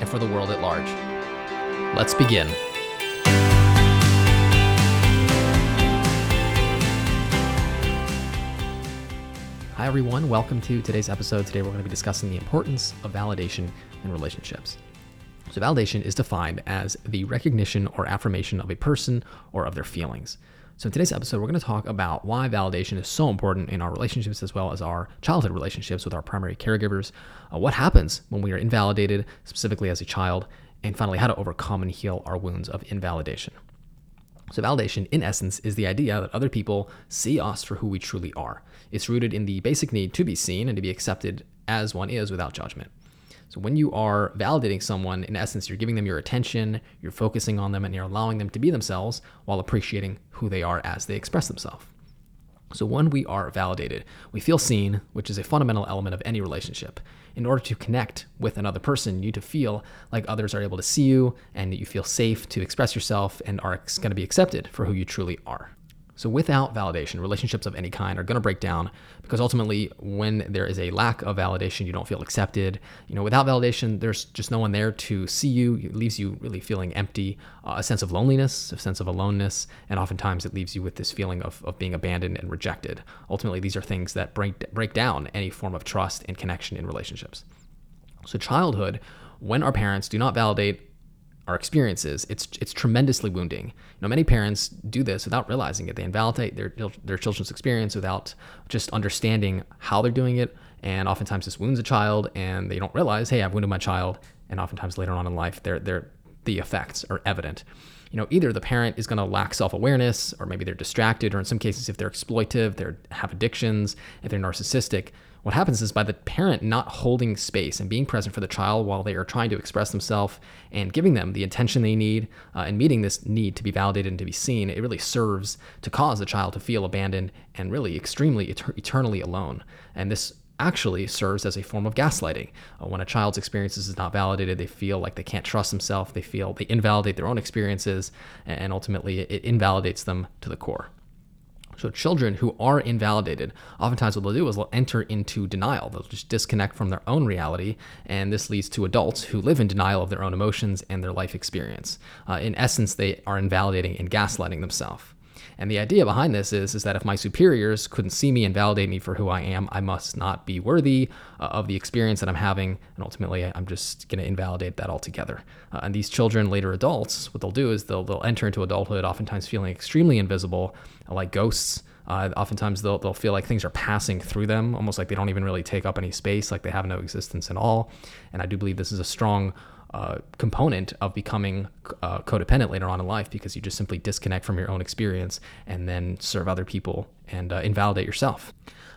[0.00, 0.88] and for the world at large.
[1.96, 2.48] Let's begin.
[9.76, 10.28] Hi, everyone.
[10.28, 11.46] Welcome to today's episode.
[11.46, 13.68] Today, we're going to be discussing the importance of validation
[14.02, 14.78] in relationships.
[15.50, 19.84] So, validation is defined as the recognition or affirmation of a person or of their
[19.84, 20.38] feelings.
[20.76, 23.80] So, in today's episode, we're going to talk about why validation is so important in
[23.80, 27.12] our relationships as well as our childhood relationships with our primary caregivers,
[27.52, 30.48] uh, what happens when we are invalidated, specifically as a child,
[30.82, 33.54] and finally, how to overcome and heal our wounds of invalidation.
[34.50, 38.00] So, validation, in essence, is the idea that other people see us for who we
[38.00, 38.60] truly are.
[38.90, 42.10] It's rooted in the basic need to be seen and to be accepted as one
[42.10, 42.90] is without judgment.
[43.54, 47.60] So when you are validating someone, in essence, you're giving them your attention, you're focusing
[47.60, 51.06] on them, and you're allowing them to be themselves while appreciating who they are as
[51.06, 51.86] they express themselves.
[52.72, 56.40] So when we are validated, we feel seen, which is a fundamental element of any
[56.40, 56.98] relationship.
[57.36, 60.76] In order to connect with another person, you need to feel like others are able
[60.76, 64.16] to see you and that you feel safe to express yourself and are going to
[64.16, 65.70] be accepted for who you truly are.
[66.16, 68.90] So, without validation, relationships of any kind are going to break down
[69.22, 72.78] because ultimately, when there is a lack of validation, you don't feel accepted.
[73.08, 75.74] You know, without validation, there's just no one there to see you.
[75.76, 79.66] It leaves you really feeling empty, uh, a sense of loneliness, a sense of aloneness,
[79.88, 83.02] and oftentimes it leaves you with this feeling of, of being abandoned and rejected.
[83.28, 86.86] Ultimately, these are things that break, break down any form of trust and connection in
[86.86, 87.44] relationships.
[88.24, 89.00] So, childhood,
[89.40, 90.93] when our parents do not validate
[91.46, 93.66] our experiences, it's it's tremendously wounding.
[93.66, 95.96] You know, many parents do this without realizing it.
[95.96, 96.72] They invalidate their
[97.04, 98.34] their children's experience without
[98.68, 102.94] just understanding how they're doing it, and oftentimes this wounds a child, and they don't
[102.94, 104.18] realize, hey, I've wounded my child,
[104.48, 106.10] and oftentimes later on in life, they're they're
[106.44, 107.64] the effects are evident.
[108.10, 111.40] You know, either the parent is going to lack self-awareness, or maybe they're distracted, or
[111.40, 115.08] in some cases, if they're exploitive, they have addictions, if they're narcissistic,
[115.44, 118.86] what happens is by the parent not holding space and being present for the child
[118.86, 120.40] while they are trying to express themselves
[120.72, 124.10] and giving them the attention they need uh, and meeting this need to be validated
[124.10, 127.70] and to be seen, it really serves to cause the child to feel abandoned and
[127.70, 129.62] really extremely et- eternally alone.
[129.94, 132.48] And this actually serves as a form of gaslighting.
[132.80, 136.12] Uh, when a child's experiences is not validated, they feel like they can't trust themselves,
[136.12, 138.12] they feel they invalidate their own experiences,
[138.46, 140.88] and ultimately it invalidates them to the core.
[141.76, 145.90] So children who are invalidated, oftentimes what they'll do is they'll enter into denial.
[145.90, 147.76] They'll just disconnect from their own reality,
[148.06, 151.12] and this leads to adults who live in denial of their own emotions and their
[151.12, 151.98] life experience.
[152.28, 155.13] Uh, in essence, they are invalidating and gaslighting themselves.
[155.58, 158.54] And the idea behind this is, is that if my superiors couldn't see me and
[158.54, 161.08] validate me for who I am, I must not be worthy
[161.40, 162.78] uh, of the experience that I'm having.
[162.96, 165.42] And ultimately, I'm just going to invalidate that altogether.
[165.72, 169.04] Uh, and these children, later adults, what they'll do is they'll, they'll enter into adulthood,
[169.04, 170.74] oftentimes feeling extremely invisible,
[171.08, 171.82] like ghosts.
[172.06, 175.30] Uh, oftentimes they'll, they'll feel like things are passing through them, almost like they don't
[175.30, 177.90] even really take up any space, like they have no existence at all.
[178.32, 179.54] And I do believe this is a strong
[179.94, 181.68] uh, component of becoming
[182.02, 185.38] uh, codependent later on in life because you just simply disconnect from your own experience
[185.68, 188.52] and then serve other people and uh, invalidate yourself.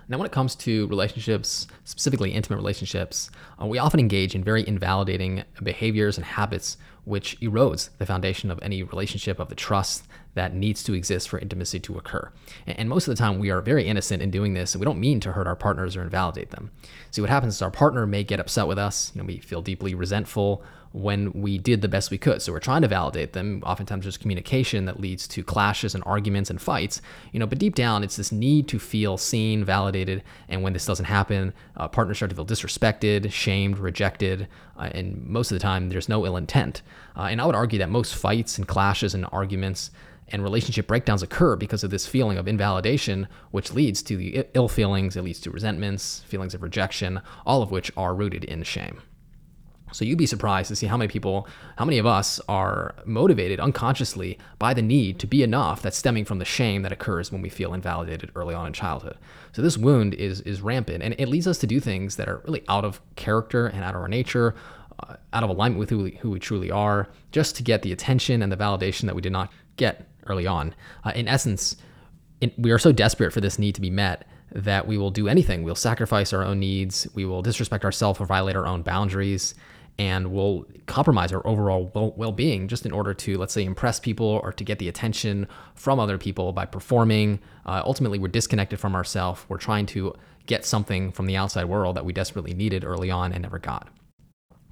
[0.09, 3.29] Now, when it comes to relationships, specifically intimate relationships,
[3.61, 8.57] uh, we often engage in very invalidating behaviors and habits, which erodes the foundation of
[8.63, 12.31] any relationship, of the trust that needs to exist for intimacy to occur.
[12.65, 14.99] And most of the time, we are very innocent in doing this, and we don't
[14.99, 16.71] mean to hurt our partners or invalidate them.
[17.11, 19.11] See, what happens is our partner may get upset with us.
[19.13, 20.63] You know, we feel deeply resentful
[20.97, 22.41] when we did the best we could.
[22.41, 23.61] So we're trying to validate them.
[23.65, 27.75] Oftentimes there's communication that leads to clashes and arguments and fights, you know, but deep
[27.75, 30.23] down it's this need to feel seen, validated.
[30.49, 34.47] And when this doesn't happen, uh, partners start to feel disrespected, shamed, rejected.
[34.77, 36.81] Uh, and most of the time there's no ill intent.
[37.15, 39.91] Uh, and I would argue that most fights and clashes and arguments
[40.29, 44.67] and relationship breakdowns occur because of this feeling of invalidation, which leads to the ill
[44.67, 49.01] feelings, it leads to resentments, feelings of rejection, all of which are rooted in shame.
[49.91, 51.47] So you'd be surprised to see how many people,
[51.77, 56.25] how many of us are motivated unconsciously by the need to be enough that's stemming
[56.25, 59.17] from the shame that occurs when we feel invalidated early on in childhood.
[59.53, 62.41] So this wound is is rampant and it leads us to do things that are
[62.45, 64.55] really out of character and out of our nature,
[64.99, 67.91] uh, out of alignment with who we, who we truly are, just to get the
[67.91, 70.75] attention and the validation that we did not get early on.
[71.05, 71.77] Uh, in essence,
[72.41, 75.27] it, we are so desperate for this need to be met that we will do
[75.27, 75.63] anything.
[75.63, 77.07] We'll sacrifice our own needs.
[77.13, 79.55] We will disrespect ourselves or violate our own boundaries
[79.99, 84.39] and will compromise our overall well being just in order to, let's say, impress people
[84.43, 87.39] or to get the attention from other people by performing.
[87.65, 89.43] Uh, ultimately, we're disconnected from ourselves.
[89.49, 90.13] We're trying to
[90.45, 93.89] get something from the outside world that we desperately needed early on and never got.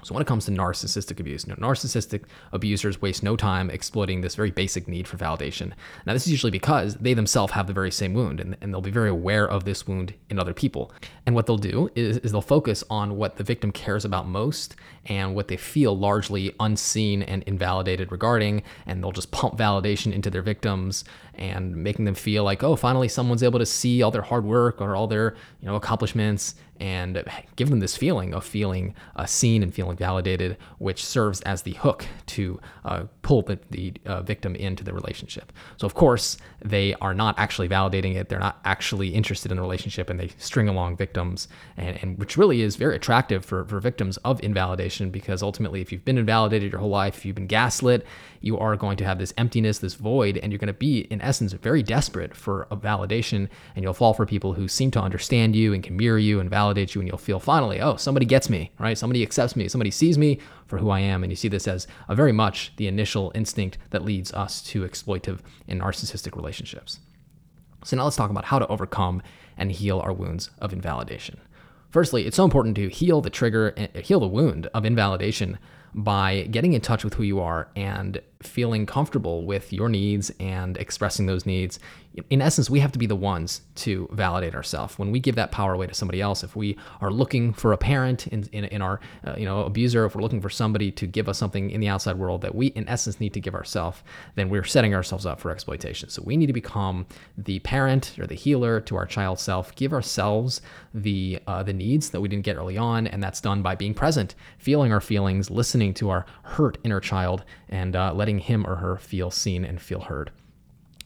[0.06, 4.22] So when it comes to narcissistic abuse, you know, narcissistic abusers waste no time exploiting
[4.22, 5.72] this very basic need for validation.
[6.06, 8.82] Now, this is usually because they themselves have the very same wound and, and they'll
[8.82, 10.92] be very aware of this wound in other people.
[11.26, 14.76] And what they'll do is, is they'll focus on what the victim cares about most
[15.08, 20.30] and what they feel largely unseen and invalidated regarding, and they'll just pump validation into
[20.30, 21.04] their victims
[21.34, 24.82] and making them feel like, oh, finally someone's able to see all their hard work
[24.82, 27.24] or all their you know accomplishments and
[27.56, 31.74] give them this feeling of feeling uh, seen and feeling validated, which serves as the
[31.74, 35.52] hook to uh, pull the, the uh, victim into the relationship.
[35.78, 38.30] So, of course, they are not actually validating it.
[38.30, 42.38] They're not actually interested in the relationship, and they string along victims, and, and which
[42.38, 46.72] really is very attractive for, for victims of invalidation because ultimately, if you've been invalidated
[46.72, 48.06] your whole life, if you've been gaslit,
[48.42, 51.20] you are going to have this emptiness, this void, and you're going to be, in
[51.22, 55.56] essence, very desperate for a validation, and you'll fall for people who seem to understand
[55.56, 58.50] you and can mirror you and validate you, and you'll feel finally, oh, somebody gets
[58.50, 58.98] me, right?
[58.98, 61.88] Somebody accepts me, somebody sees me for who I am, and you see this as
[62.08, 67.00] a very much the initial instinct that leads us to exploitive and narcissistic relationships.
[67.84, 69.22] So now let's talk about how to overcome
[69.58, 71.40] and heal our wounds of invalidation.
[71.92, 75.60] Firstly, it's so important to heal the trigger, eh, heal the wound of invalidation
[75.94, 80.78] by getting in touch with who you are and feeling comfortable with your needs and
[80.78, 81.80] expressing those needs.
[82.30, 84.98] In essence, we have to be the ones to validate ourselves.
[84.98, 87.78] When we give that power away to somebody else, if we are looking for a
[87.78, 91.08] parent in, in, in our uh, you know abuser, if we're looking for somebody to
[91.08, 94.02] give us something in the outside world that we in essence need to give ourselves,
[94.36, 96.10] then we're setting ourselves up for exploitation.
[96.10, 97.06] So we need to become
[97.38, 99.76] the parent or the healer to our child self.
[99.76, 100.62] Give ourselves
[100.94, 103.94] the uh, the needs that we didn't get early on, and that's done by being
[103.94, 108.76] present, feeling our feelings, listening to our hurt inner child, and uh, letting him or
[108.78, 110.32] her feel seen and feel heard.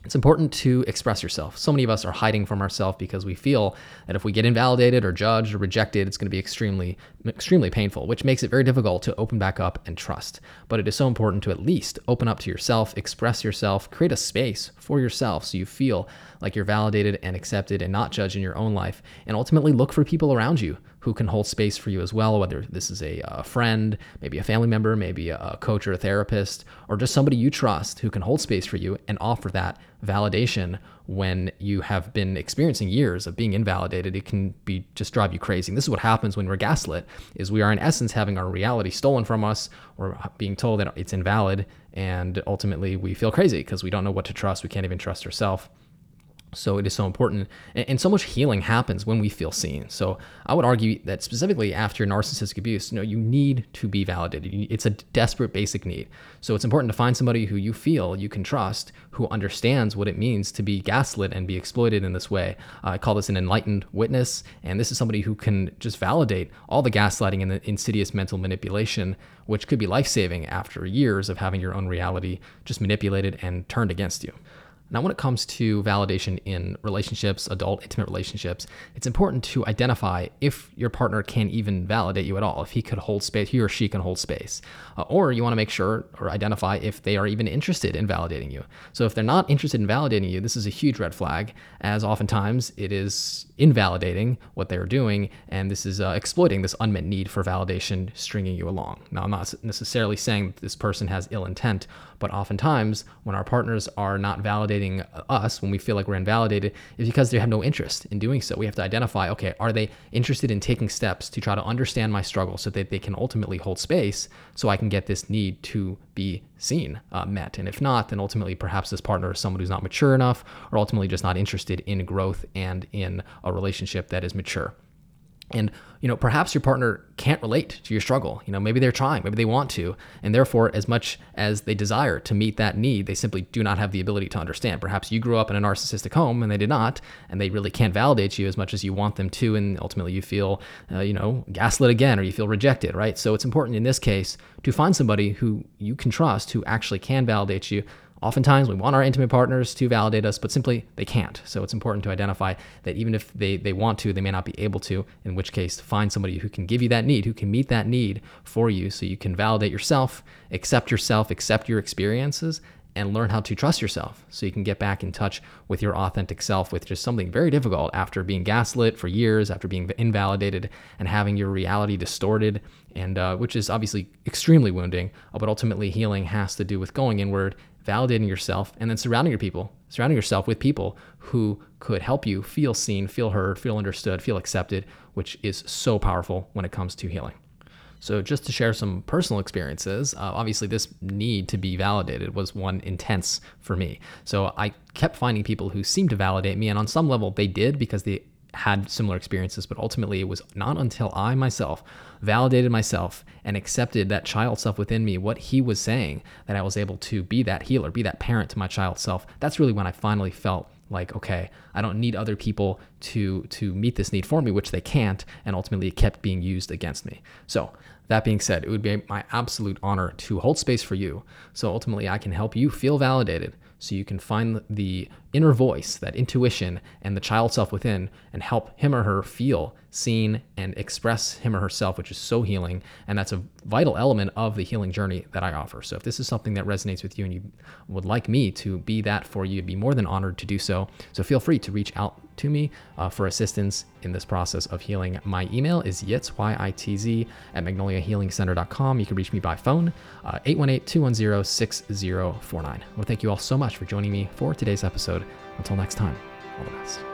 [0.06, 1.58] It's important to express yourself.
[1.58, 3.76] So many of us are hiding from ourselves because we feel
[4.08, 7.70] that if we get invalidated or judged or rejected, it's going to be extremely, extremely
[7.70, 10.40] painful, which makes it very difficult to open back up and trust.
[10.70, 14.14] But it is so important to at least open up to yourself, express yourself, create
[14.14, 16.08] a space for yourself so you feel
[16.40, 19.92] like you're validated and accepted and not judged in your own life, and ultimately look
[19.92, 23.02] for people around you who can hold space for you as well, whether this is
[23.02, 27.14] a, a friend, maybe a family member, maybe a coach or a therapist, or just
[27.14, 31.82] somebody you trust who can hold space for you and offer that validation when you
[31.82, 34.16] have been experiencing years of being invalidated.
[34.16, 35.72] It can be just drive you crazy.
[35.72, 37.06] And this is what happens when we're gaslit
[37.36, 39.70] is we are in essence having our reality stolen from us.
[39.98, 44.12] Or being told that it's invalid and ultimately we feel crazy because we don't know
[44.12, 44.64] what to trust.
[44.64, 45.68] We can't even trust ourselves
[46.54, 47.48] so it is so important.
[47.76, 49.90] And, so much healing happens when we feel seen.
[49.90, 54.06] So I would argue that specifically after narcissistic abuse, you know, you need to be
[54.06, 54.68] validated.
[54.72, 56.08] It's a desperate basic need.
[56.40, 60.08] So it's important to find somebody who you feel you can trust, who understands what
[60.08, 62.56] it means to be gaslit and be exploited in this way.
[62.84, 64.44] Uh, I call this an enlightened witness.
[64.64, 68.38] And this is somebody who can just validate all the gaslighting and the insidious mental
[68.38, 73.38] manipulation, which could be life saving after years of having your own reality just manipulated
[73.42, 74.32] and turned against you.
[74.92, 78.66] Now, when it comes to validation in relationships, adult intimate relationships,
[78.96, 82.82] it's important to identify if your partner can even validate you at all, if he
[82.82, 84.62] could hold space, he or she can hold space.
[84.98, 88.08] Uh, or you want to make sure or identify if they are even interested in
[88.08, 88.64] validating you.
[88.94, 92.04] So, if they're not interested in validating you, this is a huge red flag, as
[92.04, 97.30] oftentimes it is invalidating what they're doing, and this is uh, exploiting this unmet need
[97.30, 99.02] for validation, stringing you along.
[99.12, 101.86] Now, I'm not necessarily saying that this person has ill intent,
[102.18, 104.79] but oftentimes when our partners are not validating
[105.30, 108.42] us, when we feel like we're invalidated, is because they have no interest in doing
[108.42, 108.56] so.
[108.58, 112.12] We have to identify okay, are they interested in taking steps to try to understand
[112.12, 115.62] my struggle so that they can ultimately hold space so I can get this need
[115.64, 117.58] to be seen uh, met.
[117.58, 120.78] And if not, then ultimately perhaps this partner is someone who's not mature enough or
[120.78, 124.74] ultimately just not interested in growth and in a relationship that is mature.
[125.52, 128.42] And you know, perhaps your partner can't relate to your struggle.
[128.46, 131.76] You know, maybe they're trying, maybe they want to, and therefore, as much as they
[131.76, 134.80] desire to meet that need, they simply do not have the ability to understand.
[134.80, 137.70] Perhaps you grew up in a narcissistic home and they did not, and they really
[137.70, 141.00] can't validate you as much as you want them to, and ultimately you feel, uh,
[141.00, 143.18] you know, gaslit again or you feel rejected, right?
[143.18, 147.00] So it's important in this case to find somebody who you can trust who actually
[147.00, 147.84] can validate you
[148.22, 151.42] Oftentimes, we want our intimate partners to validate us, but simply they can't.
[151.46, 154.44] So it's important to identify that even if they, they want to, they may not
[154.44, 157.34] be able to, in which case, find somebody who can give you that need, who
[157.34, 160.22] can meet that need for you so you can validate yourself,
[160.52, 162.60] accept yourself, accept your experiences,
[162.96, 165.96] and learn how to trust yourself so you can get back in touch with your
[165.96, 170.70] authentic self, with just something very difficult after being gaslit for years, after being invalidated
[170.98, 172.62] and having your reality distorted,
[172.96, 175.12] and uh, which is obviously extremely wounding.
[175.34, 177.56] Uh, but ultimately, healing has to do with going inward,
[177.86, 182.42] validating yourself, and then surrounding your people, surrounding yourself with people who could help you
[182.44, 186.96] feel seen, feel heard, feel understood, feel accepted, which is so powerful when it comes
[186.96, 187.34] to healing.
[188.02, 192.56] So, just to share some personal experiences, uh, obviously, this need to be validated was
[192.56, 194.00] one intense for me.
[194.24, 197.48] So, I kept finding people who seemed to validate me, and on some level, they
[197.48, 201.84] did because they had similar experiences, but ultimately, it was not until I myself
[202.22, 206.62] validated myself and accepted that child self within me, what he was saying, that I
[206.62, 209.26] was able to be that healer, be that parent to my child self.
[209.40, 213.74] That's really when I finally felt like okay i don't need other people to to
[213.74, 217.06] meet this need for me which they can't and ultimately it kept being used against
[217.06, 217.72] me so
[218.08, 221.70] that being said it would be my absolute honor to hold space for you so
[221.70, 226.16] ultimately i can help you feel validated so you can find the inner voice, that
[226.16, 231.34] intuition, and the child self within, and help him or her feel seen and express
[231.34, 232.84] him or herself, which is so healing.
[233.08, 235.82] And that's a vital element of the healing journey that I offer.
[235.82, 237.42] So if this is something that resonates with you and you
[237.88, 240.60] would like me to be that for you, I'd be more than honored to do
[240.60, 240.88] so.
[241.14, 244.82] So feel free to reach out to me uh, for assistance in this process of
[244.82, 245.20] healing.
[245.24, 249.00] My email is yitz, Y-I-T-Z, at magnoliahealingcenter.com.
[249.00, 249.94] You can reach me by phone,
[250.26, 252.64] uh, 818-210-6049.
[252.64, 255.24] Well, thank you all so much for joining me for today's episode.
[255.58, 256.16] Until next time,
[256.58, 257.09] all the best.